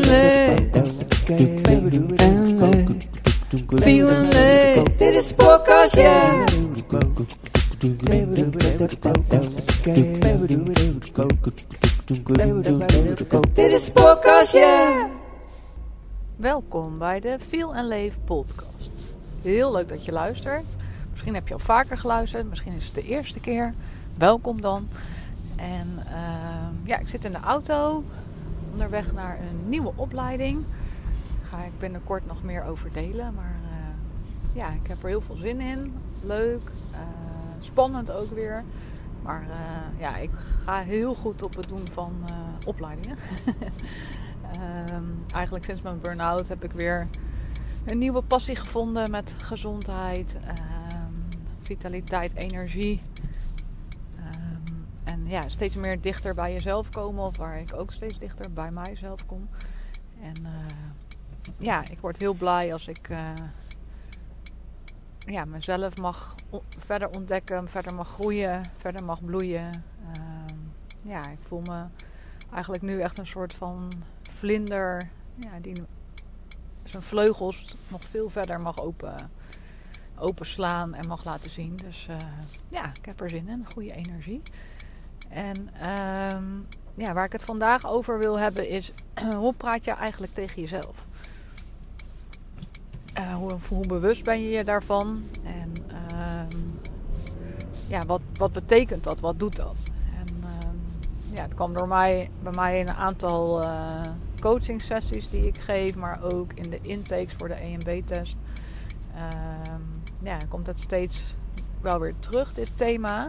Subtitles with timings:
[0.00, 0.70] leeg.
[3.82, 4.84] Viel en leeg.
[4.94, 5.34] Dit is.
[13.54, 13.92] Dit is.
[16.36, 19.16] Welkom bij de Feel and Leef podcast.
[19.42, 20.76] Heel leuk dat je luistert.
[21.10, 23.74] Misschien heb je al vaker geluisterd, misschien is het de eerste keer.
[24.18, 24.88] Welkom dan.
[25.62, 28.04] En ehm, ja, ik zit in de auto
[28.72, 30.64] onderweg naar een nieuwe opleiding.
[31.48, 33.34] Ga ik binnenkort nog meer over delen.
[33.34, 35.94] Maar eh, ja, ik heb er heel veel zin in.
[36.22, 36.62] Leuk,
[36.92, 36.98] eh,
[37.60, 38.64] spannend ook weer.
[39.22, 40.30] Maar eh, ja, ik
[40.64, 42.12] ga heel goed op het doen van
[42.64, 43.16] opleidingen.
[44.52, 47.06] Ehm, eigenlijk sinds mijn burn-out heb ik weer
[47.84, 53.00] een nieuwe passie gevonden met gezondheid, ehm, vitaliteit, energie.
[55.32, 58.70] Ehm, ja, steeds meer dichter bij jezelf komen, of waar ik ook steeds dichter bij
[58.70, 59.48] mijzelf kom.
[60.22, 60.50] En uh,
[61.58, 63.30] ja, ik word heel blij als ik uh,
[65.18, 66.34] ja, mezelf mag
[66.68, 69.84] verder ontdekken, verder mag groeien, verder mag bloeien.
[71.02, 71.84] ja, ik voel me
[72.52, 75.82] eigenlijk nu echt een soort van vlinder ja, die
[76.84, 79.30] zijn vleugels nog veel verder mag open,
[80.18, 81.76] openslaan en mag laten zien.
[81.76, 82.16] Dus uh,
[82.68, 83.66] ja, ik heb er zin in.
[83.72, 84.42] Goede energie.
[85.32, 85.56] En
[86.36, 88.92] um, ja, waar ik het vandaag over wil hebben is...
[89.36, 91.04] hoe praat je eigenlijk tegen jezelf?
[93.18, 95.24] Uh, hoe, hoe, bewust ben je je daarvan?
[95.44, 96.58] En uh,
[97.88, 99.20] ja, wat, wat betekent dat?
[99.20, 99.86] Wat doet dat?
[100.18, 100.44] En
[101.32, 104.02] ja, het kwam door mij, bij mij in een aantal uh,
[104.40, 108.38] coaching sessies die ik geef, maar ook in de intakes voor de EMB-test.
[109.14, 109.74] Uh,
[110.22, 111.24] ja, komt het steeds
[111.80, 113.28] wel weer terug, dit thema.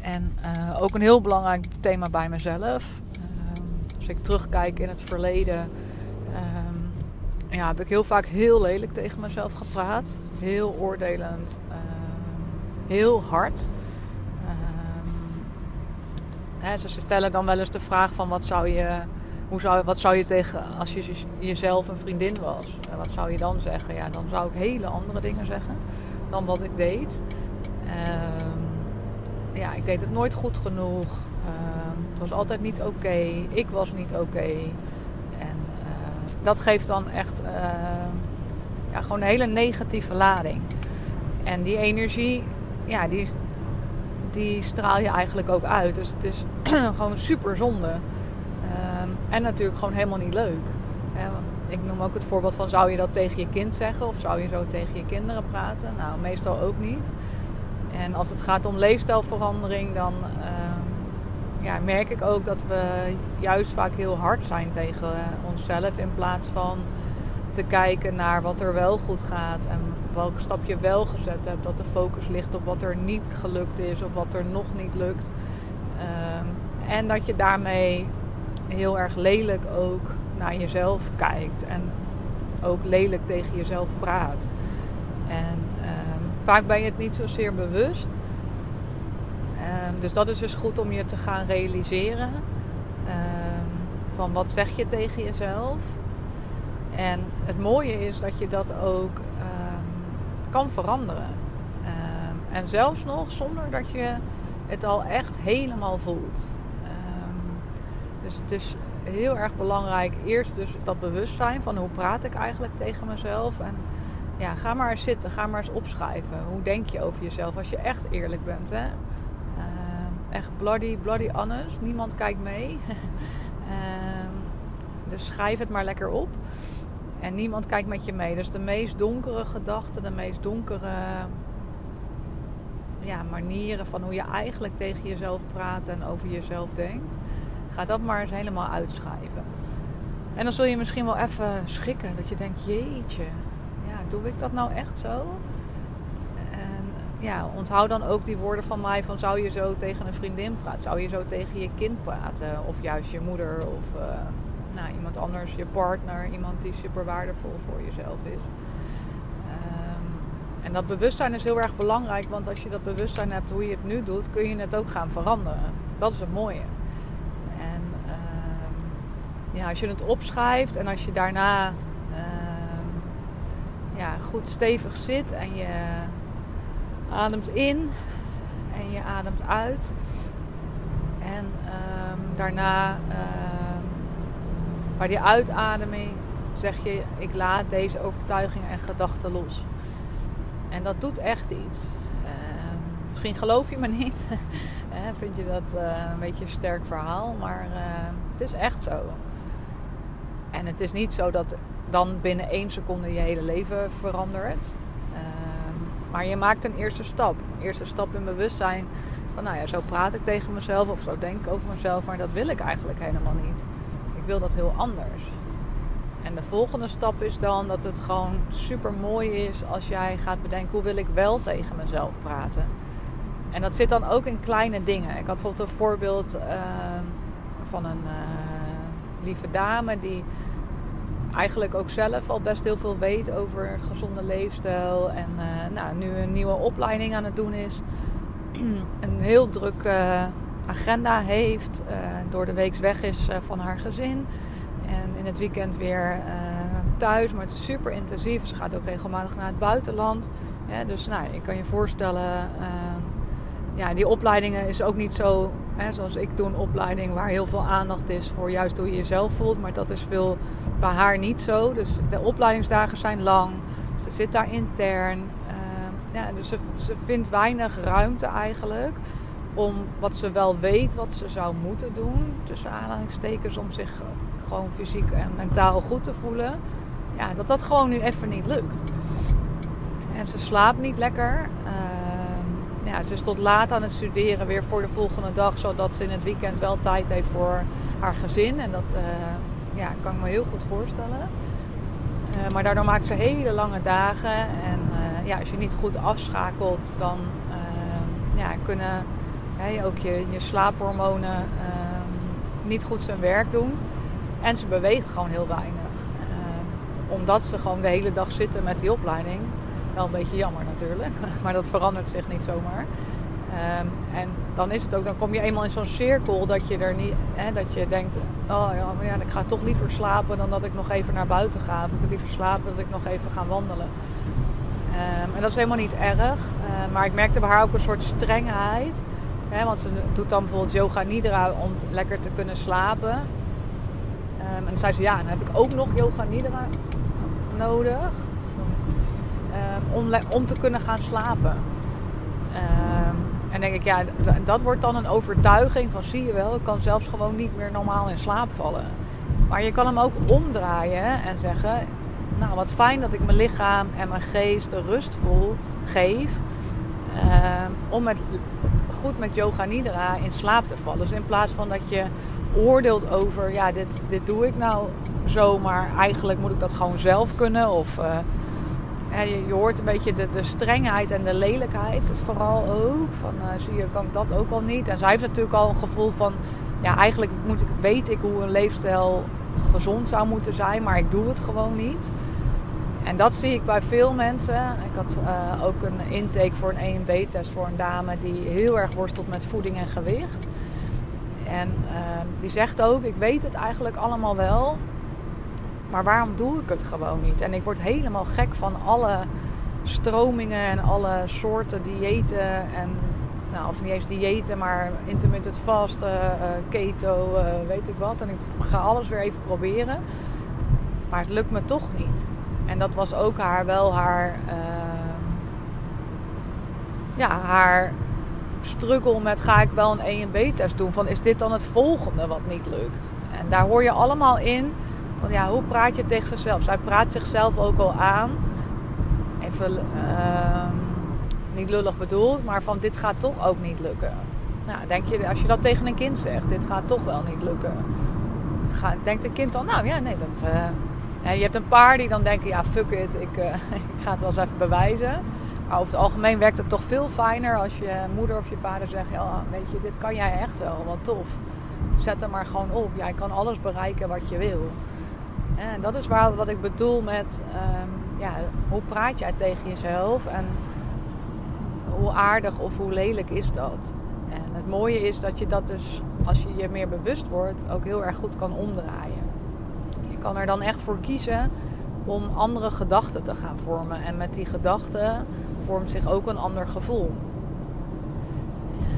[0.00, 2.84] En uh, ook een heel belangrijk thema bij mezelf.
[3.12, 3.62] Ehm,
[3.96, 5.70] als ik terugkijk in het verleden,
[6.32, 10.06] ehm, ja, heb ik heel vaak heel lelijk tegen mezelf gepraat.
[10.38, 11.58] Heel oordelend,
[12.86, 13.66] heel hard.
[16.76, 18.98] Ze stellen dan wel eens de vraag van wat zou je,
[19.48, 21.04] hoe zou, wat zou je tegen als je
[21.38, 22.78] jezelf een vriendin was?
[22.96, 23.94] Wat zou je dan zeggen?
[23.94, 25.76] Ja, dan zou ik hele andere dingen zeggen
[26.30, 27.20] dan wat ik deed.
[27.86, 28.27] Ehm,
[29.58, 31.18] ja, ik deed het nooit goed genoeg.
[31.44, 33.44] Ehm, het was altijd niet oké.
[33.48, 34.48] Ik was niet oké.
[35.38, 37.48] En uh, dat geeft dan echt uh,
[38.92, 40.60] ja, gewoon een hele negatieve lading.
[41.44, 42.42] En die energie,
[42.84, 43.28] ja, die,
[44.30, 45.94] die straal je eigenlijk ook uit.
[45.94, 46.44] Dus het is
[46.96, 47.90] gewoon super zonde.
[47.90, 50.64] Um, en natuurlijk gewoon helemaal niet leuk.
[51.68, 54.40] ik noem ook het voorbeeld van zou je dat tegen je kind zeggen of zou
[54.40, 55.94] je zo tegen je kinderen praten?
[55.96, 57.10] Nou, meestal ook niet.
[57.98, 60.44] En als het gaat om leefstijlverandering, dan uh,
[61.60, 65.12] ja, merk ik ook dat we juist vaak heel hard zijn tegen
[65.48, 66.78] onszelf in plaats van
[67.50, 69.80] te kijken naar wat er wel goed gaat en
[70.14, 71.64] welke stap je wel gezet hebt.
[71.64, 74.94] Dat de focus ligt op wat er niet gelukt is of wat er nog niet
[74.94, 75.30] lukt.
[75.98, 76.46] Um,
[76.88, 78.06] en dat je daarmee
[78.68, 81.82] heel erg lelijk ook naar jezelf kijkt en
[82.62, 84.46] ook lelijk tegen jezelf praat.
[85.28, 85.67] En
[86.44, 88.06] vaak ben je het niet zozeer bewust.
[89.86, 92.30] Um, dus dat is dus goed om je te gaan realiseren.
[94.16, 95.76] van wat zeg je tegen jezelf?
[96.96, 99.20] En het mooie is dat je dat ook
[100.50, 101.36] kan veranderen.
[102.52, 104.14] En zelfs nog zonder dat je
[104.66, 106.46] het al echt helemaal voelt.
[108.22, 108.74] Dus het is
[109.04, 113.60] heel erg belangrijk eerst dus dat bewustzijn van hoe praat ik eigenlijk tegen mezelf.
[113.60, 113.74] En
[114.38, 116.44] ja, ga maar eens zitten, ga maar eens opschrijven.
[116.50, 118.70] Hoe denk je over jezelf als je echt eerlijk bent.
[118.70, 118.84] Hè?
[118.84, 121.80] Um, echt bloody, bloody honest.
[121.80, 122.78] Niemand kijkt mee.
[125.10, 126.28] dus schrijf het maar lekker op.
[127.20, 128.34] En niemand kijkt met je mee.
[128.34, 130.90] Dus de meest donkere gedachten, de meest donkere
[133.00, 137.14] ja, manieren van hoe je eigenlijk tegen jezelf praat en over jezelf denkt.
[137.74, 139.44] Ga dat maar eens helemaal uitschrijven.
[140.34, 142.16] En dan zul je misschien wel even schrikken.
[142.16, 143.24] Dat je denkt, jeetje,
[144.10, 145.38] doe ik dat nou echt zo?
[146.50, 146.84] En
[147.18, 150.56] ja, onthoud dan ook die woorden van mij van zou je zo tegen een vriendin
[150.62, 150.82] praten?
[150.82, 152.66] Zou je zo tegen je kind praten?
[152.66, 154.00] Of juist je moeder of...
[154.00, 154.02] Uh,
[154.74, 158.40] nou, iemand anders, je partner, iemand die super waardevol voor jezelf is.
[159.48, 160.06] Um,
[160.62, 163.70] en dat bewustzijn is heel erg belangrijk, want als je dat bewustzijn hebt hoe je
[163.70, 165.72] het nu doet, kun je het ook gaan veranderen.
[165.98, 166.66] Dat is het mooie.
[167.60, 171.72] En um, ja, als je het opschrijft en als je daarna
[173.98, 175.66] ja, goed stevig zit en je
[177.10, 177.90] ademt in
[178.76, 179.92] en je ademt uit.
[181.22, 181.46] En
[182.36, 183.84] daarna ehm,
[184.98, 186.10] bij die uitademing
[186.56, 189.64] zeg je: Ik laat deze overtuigingen en gedachten los.
[190.68, 191.78] En dat doet echt iets.
[192.24, 192.76] Ehm,
[193.10, 194.24] misschien geloof je me niet.
[195.18, 197.36] Vind je dat uh, een beetje een sterk verhaal.
[197.38, 197.66] Maar
[198.32, 199.00] het is echt zo.
[200.58, 201.54] En het is niet zo dat
[201.90, 204.66] dan binnen één seconde je hele leven verandert.
[205.12, 205.18] Uh,
[206.10, 207.34] maar je maakt een eerste stap.
[207.34, 208.86] Een eerste stap in bewustzijn.
[209.34, 212.04] Van nou ja, zo praat ik tegen mezelf of zo denk ik over mezelf.
[212.04, 213.58] Maar dat wil ik eigenlijk helemaal niet.
[214.16, 215.22] Ik wil dat heel anders.
[216.22, 220.42] En de volgende stap is dan dat het gewoon super mooi is als jij gaat
[220.42, 222.66] bedenken hoe wil ik wel tegen mezelf praten.
[223.50, 225.10] En dat zit dan ook in kleine dingen.
[225.10, 226.42] Ik had bijvoorbeeld een voorbeeld uh,
[227.62, 230.24] van een uh, lieve dame die
[231.36, 235.10] eigenlijk ook zelf al best heel veel weet over gezonde leefstijl.
[235.10, 237.80] En uh, nou, nu een nieuwe opleiding aan het doen is.
[239.00, 239.88] een heel druk
[240.66, 241.82] agenda heeft.
[242.28, 244.26] door de week weg is van haar gezin.
[244.86, 246.18] En in het weekend weer
[246.96, 247.32] thuis.
[247.32, 248.46] Maar het is super intensief.
[248.46, 250.30] Ze gaat ook regelmatig naar het buitenland.
[250.86, 252.48] Dus nou, je kan je voorstellen
[253.78, 255.52] ja, die opleidingen is ook niet zo,
[255.90, 259.32] zoals ik doe, een opleiding waar heel veel aandacht is voor juist hoe je jezelf
[259.32, 259.60] voelt.
[259.60, 260.38] Maar dat is veel
[260.80, 261.72] bij haar niet zo.
[261.72, 263.52] Dus de opleidingsdagen zijn lang.
[264.02, 265.18] Ze zit daar intern.
[265.18, 265.54] Uh,
[266.12, 268.96] ja, dus ze, ze vindt weinig ruimte eigenlijk
[269.54, 272.32] om wat ze wel weet wat ze zou moeten doen.
[272.44, 273.90] Tussen aanhalingstekens om zich
[274.48, 276.54] gewoon fysiek en mentaal goed te voelen.
[277.16, 278.82] Ja, dat dat gewoon nu even niet lukt.
[280.16, 281.48] En ze slaapt niet lekker.
[281.64, 281.70] Uh,
[282.88, 285.58] ja, ze is tot laat aan het studeren weer voor de volgende dag.
[285.58, 287.62] Zodat ze in het weekend wel tijd heeft voor
[287.98, 288.60] haar gezin.
[288.60, 289.00] En dat uh,
[289.74, 291.28] ja, kan ik me heel goed voorstellen.
[292.30, 294.38] Uh, maar daardoor maakt ze hele lange dagen.
[294.40, 297.18] En uh, ja, als je niet goed afschakelt, dan
[298.34, 299.04] ja, kunnen
[299.84, 301.44] ook je, je slaaphormonen
[302.62, 303.78] niet goed zijn werk doen.
[304.42, 305.72] En ze beweegt gewoon heel weinig.
[307.08, 309.40] omdat ze gewoon de hele dag zitten met die opleiding
[309.98, 311.12] wel een beetje jammer natuurlijk.
[311.42, 312.84] Maar dat verandert zich niet zomaar.
[313.80, 316.78] Um, en dan is het ook, dan kom je eenmaal in zo'n cirkel dat je
[316.78, 318.14] er niet, hè, dat je denkt,
[318.48, 321.26] oh ja, maar ja, ik ga toch liever slapen dan dat ik nog even naar
[321.26, 321.84] buiten ga.
[321.84, 323.88] Of ik wil liever slapen dan dat ik nog even ga wandelen.
[324.92, 326.18] Um, en dat is helemaal niet erg.
[326.20, 329.02] Uh, maar ik merkte bij haar ook een soort strengheid.
[329.48, 333.18] Hè, want ze doet dan bijvoorbeeld yoga nidra om lekker te kunnen slapen.
[334.38, 336.66] En dan zei ze, ja, dan heb ik ook nog yoga nidra
[337.56, 338.10] nodig.
[339.92, 341.56] Ehm, om, om te kunnen gaan slapen.
[342.52, 343.16] Um,
[343.50, 344.02] en denk ik, ja,
[344.44, 347.70] dat wordt dan een overtuiging van zie je wel, ik kan zelfs gewoon niet meer
[347.72, 348.84] normaal in slaap vallen.
[349.48, 351.86] Maar je kan hem ook omdraaien en zeggen,
[352.38, 355.18] nou wat fijn dat ik mijn lichaam en mijn geest de rust
[355.84, 356.30] geef.
[357.24, 358.18] Um, om met,
[359.00, 360.98] goed met yoga nidra in slaap te vallen.
[360.98, 362.04] Dus in plaats van dat je
[362.56, 364.88] oordeelt over, ja dit, dit doe ik nou
[365.26, 367.70] zo, maar eigenlijk moet ik dat gewoon zelf kunnen.
[367.70, 368.04] Of uh,
[369.46, 373.08] je, hoort een beetje de, strengheid en de lelijkheid vooral ook.
[373.20, 374.88] Van uh, zie je, kan ik dat ook al niet.
[374.88, 376.32] En zij heeft natuurlijk al een gevoel van...
[376.80, 379.24] Ja, eigenlijk moet ik, weet ik hoe een leefstijl
[379.72, 380.82] gezond zou moeten zijn.
[380.82, 382.10] Maar ik doe het gewoon niet.
[383.04, 384.76] En dat zie ik bij veel mensen.
[384.84, 388.16] Ik had uh, ook een intake voor een EMB-test voor een dame...
[388.22, 390.46] die heel erg worstelt met voeding en gewicht.
[391.48, 391.98] En uh,
[392.40, 394.76] die zegt ook, ik weet het eigenlijk allemaal wel...
[395.90, 397.40] Maar waarom doe ik het gewoon niet?
[397.40, 399.16] En ik word helemaal gek van alle
[399.82, 402.74] stromingen en alle soorten diëten.
[402.74, 402.88] En,
[403.52, 408.20] nou, of niet eens diëten, maar intermittent vasten, uh, keto, uh, weet ik wat.
[408.20, 409.98] En ik ga alles weer even proberen.
[411.08, 412.24] Maar het lukt me toch niet.
[412.66, 414.36] En dat was ook haar wel haar.
[414.46, 414.54] Uh,
[417.14, 417.92] ja, haar
[418.60, 420.92] struggle met ga ik wel een EMB-test doen?
[420.92, 423.12] Van is dit dan het volgende wat niet lukt?
[423.38, 424.72] En daar hoor je allemaal in
[425.20, 426.62] want ja, hoe praat je tegen zichzelf?
[426.62, 428.30] Zij praat zichzelf ook al aan.
[429.40, 430.64] Even uh,
[431.54, 434.12] niet lullig bedoeld, maar van dit gaat toch ook niet lukken.
[434.66, 437.42] Nou, denk je, als je dat tegen een kind zegt, dit gaat toch wel niet
[437.42, 437.76] lukken.
[438.72, 440.50] Ga, denkt een kind dan, nou ja, nee, dat...
[441.22, 443.44] Uh, je hebt een paar die dan denken, ja, fuck it, ik, uh,
[443.96, 445.20] ik ga het wel eens even bewijzen.
[445.68, 448.88] Maar over het algemeen werkt het toch veel fijner als je moeder of je vader
[448.88, 451.28] zegt, ja, weet je, dit kan jij echt wel, wat tof.
[451.98, 452.90] Zet er maar gewoon op.
[452.94, 454.60] Jij kan alles bereiken wat je wil.
[455.58, 457.40] En dat is waar, wat ik bedoel met
[457.82, 458.32] um, ja,
[458.68, 460.46] hoe praat jij tegen jezelf en
[461.98, 463.92] hoe aardig of hoe lelijk is dat.
[464.30, 467.84] En het mooie is dat je dat dus, als je je meer bewust wordt, ook
[467.84, 469.22] heel erg goed kan omdraaien.
[470.10, 471.50] Je kan er dan echt voor kiezen
[472.04, 474.02] om andere gedachten te gaan vormen.
[474.02, 475.26] En met die gedachten
[475.64, 477.12] vormt zich ook een ander gevoel.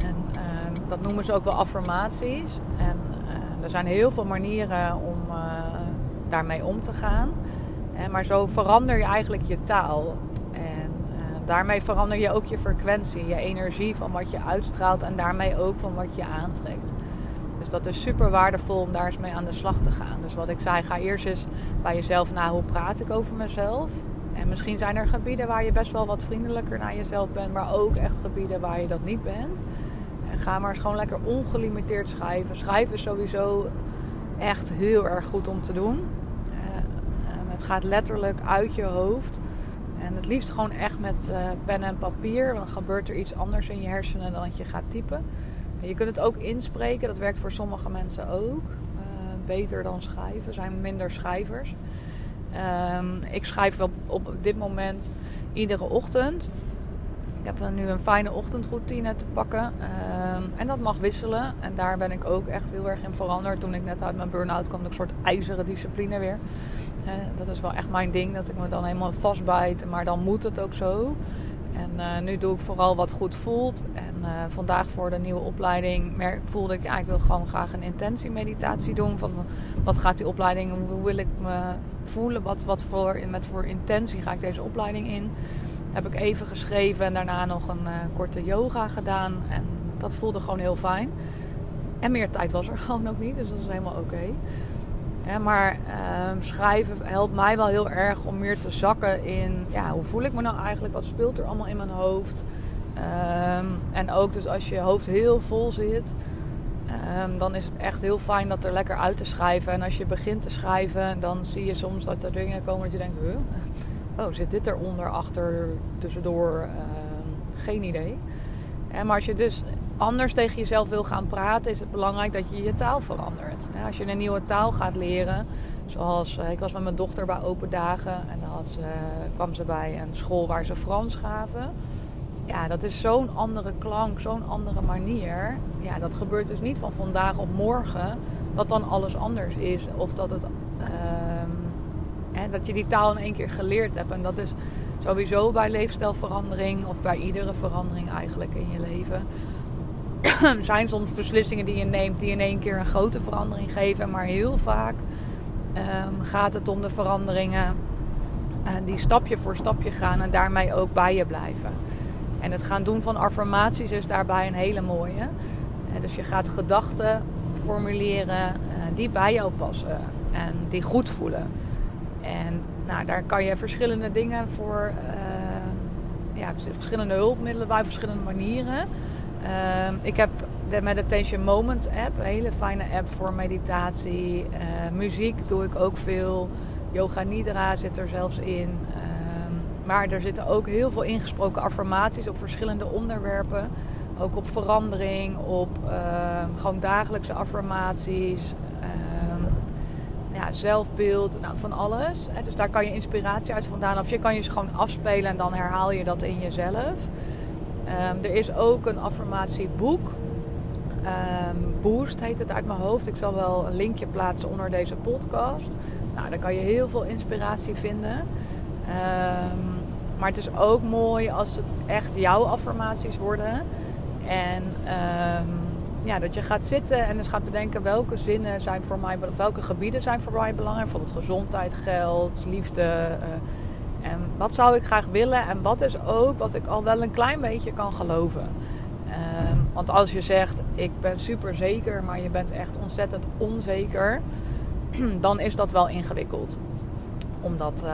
[0.03, 0.17] En
[0.77, 2.61] um, dat noemen ze ook wel affirmaties.
[2.79, 2.99] En
[3.63, 5.19] er zijn heel veel manieren om
[6.31, 7.29] daarmee om te gaan.
[8.11, 10.17] maar zo verander je eigenlijk je taal.
[10.53, 10.93] En
[11.45, 15.75] daarmee verander je ook je frequentie, je energie van wat je uitstraalt en daarmee ook
[15.81, 16.93] van wat je aantrekt.
[17.59, 20.19] Dus dat is super waardevol om daar eens mee aan de slag te gaan.
[20.23, 21.47] Dus wat ik zei, ga eerst eens
[21.83, 23.91] bij jezelf na hoe praat ik over mezelf.
[24.33, 27.75] En misschien zijn er gebieden waar je best wel wat vriendelijker naar jezelf bent, maar
[27.75, 29.59] ook echt gebieden waar je dat niet bent.
[30.31, 32.57] En ga maar gewoon lekker ongelimiteerd schrijven.
[32.57, 33.69] Schrijven is sowieso
[34.39, 36.07] echt heel erg goed om te doen.
[37.71, 39.41] Gaat letterlijk uit je hoofd.
[39.99, 42.55] En het liefst gewoon echt met uh, pen en papier.
[42.55, 45.25] Dan gebeurt er iets anders in je hersenen dan dat je gaat typen.
[45.81, 48.63] Je kunt het ook inspreken, dat werkt voor sommige mensen ook.
[48.95, 49.01] Uh,
[49.47, 51.75] beter dan schrijven, zijn minder schrijvers.
[52.99, 55.11] Um, ik schrijf wel op dit moment
[55.53, 56.49] iedere ochtend.
[57.41, 59.65] Ik heb nu een fijne ochtendroutine te pakken.
[59.65, 61.55] Um, en dat mag wisselen.
[61.61, 63.61] En daar ben ik ook echt heel erg in veranderd.
[63.61, 66.39] Toen ik net uit mijn burn-out kwam, een soort ijzeren discipline weer.
[67.39, 69.85] Dat is wel echt mijn ding, dat ik me dan helemaal vastbijt.
[69.91, 71.17] Maar dan moet het ook zo.
[71.73, 73.83] En uh, nu doe ik vooral wat goed voelt.
[73.93, 78.95] En uh, vandaag voor de nieuwe opleiding voelde ik, ik wil gewoon graag een intentiemeditatie
[78.95, 79.19] doen.
[79.19, 79.31] Van
[79.83, 81.73] wat gaat die opleiding, hoe wil ik me
[82.05, 85.31] voelen, wat, wat voor, met voor intentie ga ik deze opleiding in.
[85.93, 89.33] Heb ik even geschreven en daarna nog een uh, korte yoga gedaan.
[89.49, 89.65] En
[89.99, 91.11] dat voelde gewoon heel fijn.
[91.99, 94.33] En meer tijd was er gewoon ook niet, dus dat is helemaal oké.
[95.39, 100.05] Maar ehm, schrijven helpt mij wel heel erg om meer te zakken in ja, hoe
[100.05, 100.95] voel ik me nou eigenlijk?
[100.95, 102.45] Wat speelt er allemaal in mijn hoofd?
[102.95, 106.15] Ehm, en ook dus als je hoofd heel vol zit,
[106.87, 109.73] ehm, dan is het echt heel fijn dat er lekker uit te schrijven.
[109.73, 112.93] En als je begint te schrijven, dan zie je soms dat er dingen komen dat
[112.93, 113.17] je denkt:
[114.19, 115.69] oh, zit dit eronder, achter,
[115.99, 116.69] tussendoor?
[117.63, 118.19] geen idee.
[119.05, 119.63] maar als je dus
[120.01, 123.69] anders tegen jezelf wil gaan praten, is het belangrijk dat je je taal verandert.
[123.87, 125.47] Als je een nieuwe taal gaat leren,
[125.87, 128.81] zoals eh, ik was met mijn dochter bij open dagen en dan had ze,
[129.35, 131.73] kwam ze bij een school waar ze Frans gaven.
[132.45, 135.59] Ja, dat is zo'n andere klank, zo'n andere manier.
[135.81, 138.19] Ja, dat gebeurt dus niet van vandaag op morgen
[138.55, 139.83] dat dan alles anders is.
[139.97, 140.45] Of dat, het,
[142.35, 144.11] uh, dat je die taal in één keer geleerd hebt.
[144.11, 144.55] En dat is
[145.05, 149.27] sowieso bij leefstijlverandering of bij iedere verandering eigenlijk in je leven
[150.63, 154.11] zijn soms beslissingen die je neemt die in één keer een grote verandering geven.
[154.11, 154.95] Maar heel vaak
[155.73, 157.77] ehm, gaat het om de veranderingen
[158.65, 161.71] uh, die stapje voor stapje gaan en daarmee ook bij je blijven.
[162.41, 165.29] En het gaan doen van affirmaties is daarbij een hele mooie.
[165.95, 167.23] Uh, dus je gaat gedachten
[167.65, 169.99] formuleren uh, die bij jou passen
[170.33, 171.47] en die goed voelen.
[172.21, 174.93] En nou, daar kan je verschillende dingen voor,
[176.33, 178.89] ja, verschillende hulpmiddelen bij verschillende manieren.
[179.43, 180.31] Ehm, ik heb
[180.69, 184.43] de Meditation Moments app, een hele fijne app voor meditatie.
[184.43, 184.49] Uh,
[184.93, 186.49] muziek doe ik ook veel.
[186.93, 188.79] Yoga Nidra zit er zelfs in.
[188.95, 189.53] Ehm,
[189.85, 193.69] maar er zitten ook heel veel ingesproken affirmaties op verschillende onderwerpen.
[194.19, 198.41] Ook op verandering, op ehm, gewoon dagelijkse affirmaties.
[200.33, 202.27] ja, zelfbeeld, nou, van alles.
[202.45, 203.99] Dus daar kan je inspiratie uit vandaan.
[203.99, 206.95] Of je kan je ze gewoon afspelen en dan herhaal je dat in jezelf.
[207.91, 210.11] Um, er is ook een affirmatieboek.
[211.51, 213.07] Um, Boost heet het uit mijn hoofd.
[213.07, 215.75] Ik zal wel een linkje plaatsen onder deze podcast.
[216.15, 218.17] Nou, daar kan je heel veel inspiratie vinden.
[218.17, 219.69] Um,
[220.19, 223.63] maar het is ook mooi als het echt jouw affirmaties worden.
[224.27, 224.63] En
[226.03, 229.63] ja, dat je gaat zitten en dus gaat bedenken welke zinnen zijn voor mij, welke
[229.63, 230.91] gebieden zijn voor mij belangrijk.
[230.91, 232.83] Bijvoorbeeld gezondheid, geld, liefde.
[232.83, 233.41] En
[234.41, 237.41] wat zou ik graag willen en wat is ook wat ik al wel een klein
[237.41, 238.49] beetje kan geloven.
[239.09, 244.21] Ehm, want als je zegt, ik ben super zeker, maar je bent echt ontzettend onzeker,
[245.21, 246.59] dan is dat wel ingewikkeld.
[247.41, 247.93] Om dat, uh,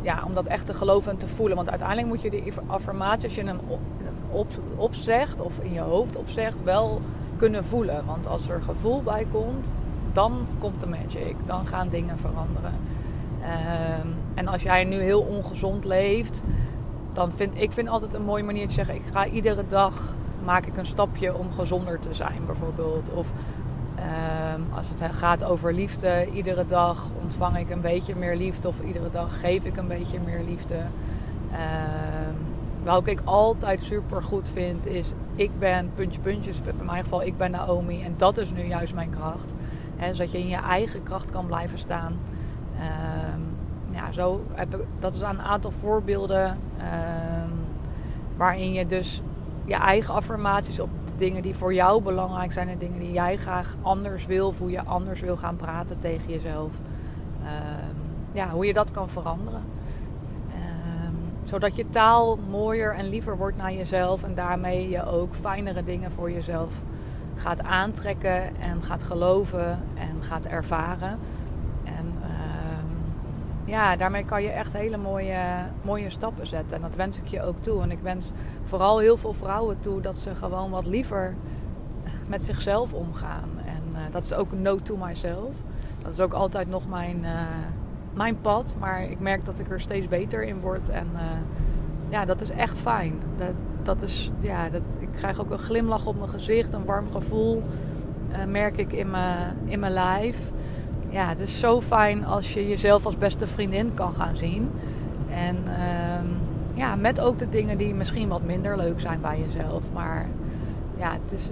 [0.00, 1.56] ja, om dat echt te geloven en te voelen.
[1.56, 3.60] Want uiteindelijk moet je die affirmatie, als je hem
[4.30, 7.00] op, opzegt of in je hoofd opzegt, wel
[7.36, 8.06] kunnen voelen.
[8.06, 9.72] Want als er gevoel bij komt,
[10.12, 11.36] dan komt de magic.
[11.44, 12.72] Dan gaan dingen veranderen.
[13.42, 16.40] Ehm, en als jij nu heel ongezond leeft,
[17.12, 20.14] dan vind ik vind altijd een mooie manier te zeggen: ik ga iedere dag
[20.44, 23.10] maak ik een stapje om gezonder te zijn, bijvoorbeeld.
[23.14, 23.26] Of
[23.96, 28.80] ehm, als het gaat over liefde, iedere dag ontvang ik een beetje meer liefde, of
[28.80, 30.76] iedere dag geef ik een beetje meer liefde.
[31.52, 32.36] Um,
[32.84, 36.56] welke ik altijd super goed vind, is ik ben puntje puntjes.
[36.78, 38.02] In mijn geval, ik ben Naomi.
[38.02, 39.54] En dat is nu juist mijn kracht.
[39.96, 42.16] He, zodat je in je eigen kracht kan blijven staan.
[42.78, 43.40] Ehm,
[43.94, 47.50] ja, zo heb ik, dat is een aantal voorbeelden ehm,
[48.36, 49.22] waarin je dus
[49.64, 53.74] je eigen affirmaties op dingen die voor jou belangrijk zijn en dingen die jij graag
[53.82, 56.72] anders wil, of hoe je anders wil gaan praten tegen jezelf.
[57.42, 57.96] Ehm,
[58.32, 59.62] ja, hoe je dat kan veranderen.
[60.50, 65.84] Ehm, zodat je taal mooier en liever wordt naar jezelf en daarmee je ook fijnere
[65.84, 66.72] dingen voor jezelf
[67.36, 71.18] gaat aantrekken en gaat geloven en gaat ervaren.
[73.64, 75.40] Ja, daarmee kan je echt hele mooie,
[75.82, 76.76] mooie stappen zetten.
[76.76, 77.82] En dat wens ik je ook toe.
[77.82, 78.30] En ik wens
[78.64, 81.34] vooral heel veel vrouwen toe dat ze gewoon wat liever
[82.26, 83.48] met zichzelf omgaan.
[83.66, 85.50] En uh, dat is ook note to myself.
[86.02, 87.30] Dat is ook altijd nog mijn, uh,
[88.12, 88.74] mijn pad.
[88.78, 90.88] Maar ik merk dat ik er steeds beter in word.
[90.88, 91.20] En uh,
[92.08, 93.14] ja, dat is echt fijn.
[93.36, 97.10] Dat, dat is, ja, dat, ik krijg ook een glimlach op mijn gezicht, een warm
[97.10, 97.62] gevoel.
[98.48, 100.38] merk ik in mijn, in mijn lijf.
[101.14, 104.70] Ja, het is zo fijn als je jezelf als beste vriendin kan gaan zien.
[105.30, 106.26] En ehm,
[106.74, 109.82] ja, met ook de dingen die misschien wat minder leuk zijn bij jezelf.
[109.92, 110.26] Maar
[110.96, 111.48] ja, het is,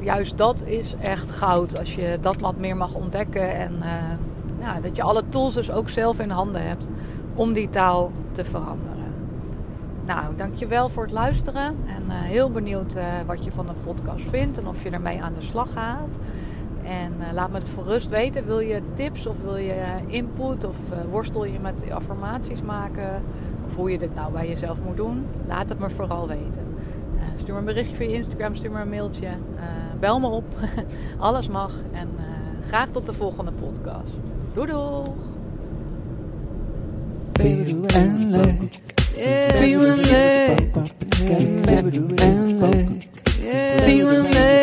[0.00, 1.78] juist dat is echt goud.
[1.78, 3.54] Als je dat wat meer mag ontdekken.
[3.54, 3.72] En
[4.60, 6.88] ja, dat je alle tools dus ook zelf in handen hebt
[7.34, 9.12] om die taal te veranderen.
[10.04, 11.76] Nou, dankjewel voor het luisteren.
[11.86, 15.22] En uh, heel benieuwd uh, wat je van de podcast vindt en of je ermee
[15.22, 16.18] aan de slag gaat.
[16.86, 18.46] En uh, laat me het voor rust weten.
[18.46, 20.76] Wil je tips of wil je input of
[21.10, 23.22] worstel je met affirmaties maken?
[23.66, 25.26] Of hoe je dit nou bij jezelf moet doen?
[25.48, 26.62] Laat het me vooral weten.
[27.36, 29.28] stuur me een berichtje via Instagram, stuur me een mailtje.
[30.00, 30.44] bel me op.
[31.18, 31.72] Alles mag.
[31.92, 32.08] En
[32.66, 34.22] graag tot de volgende podcast.
[34.54, 35.34] Doei doeg!
[44.38, 44.55] And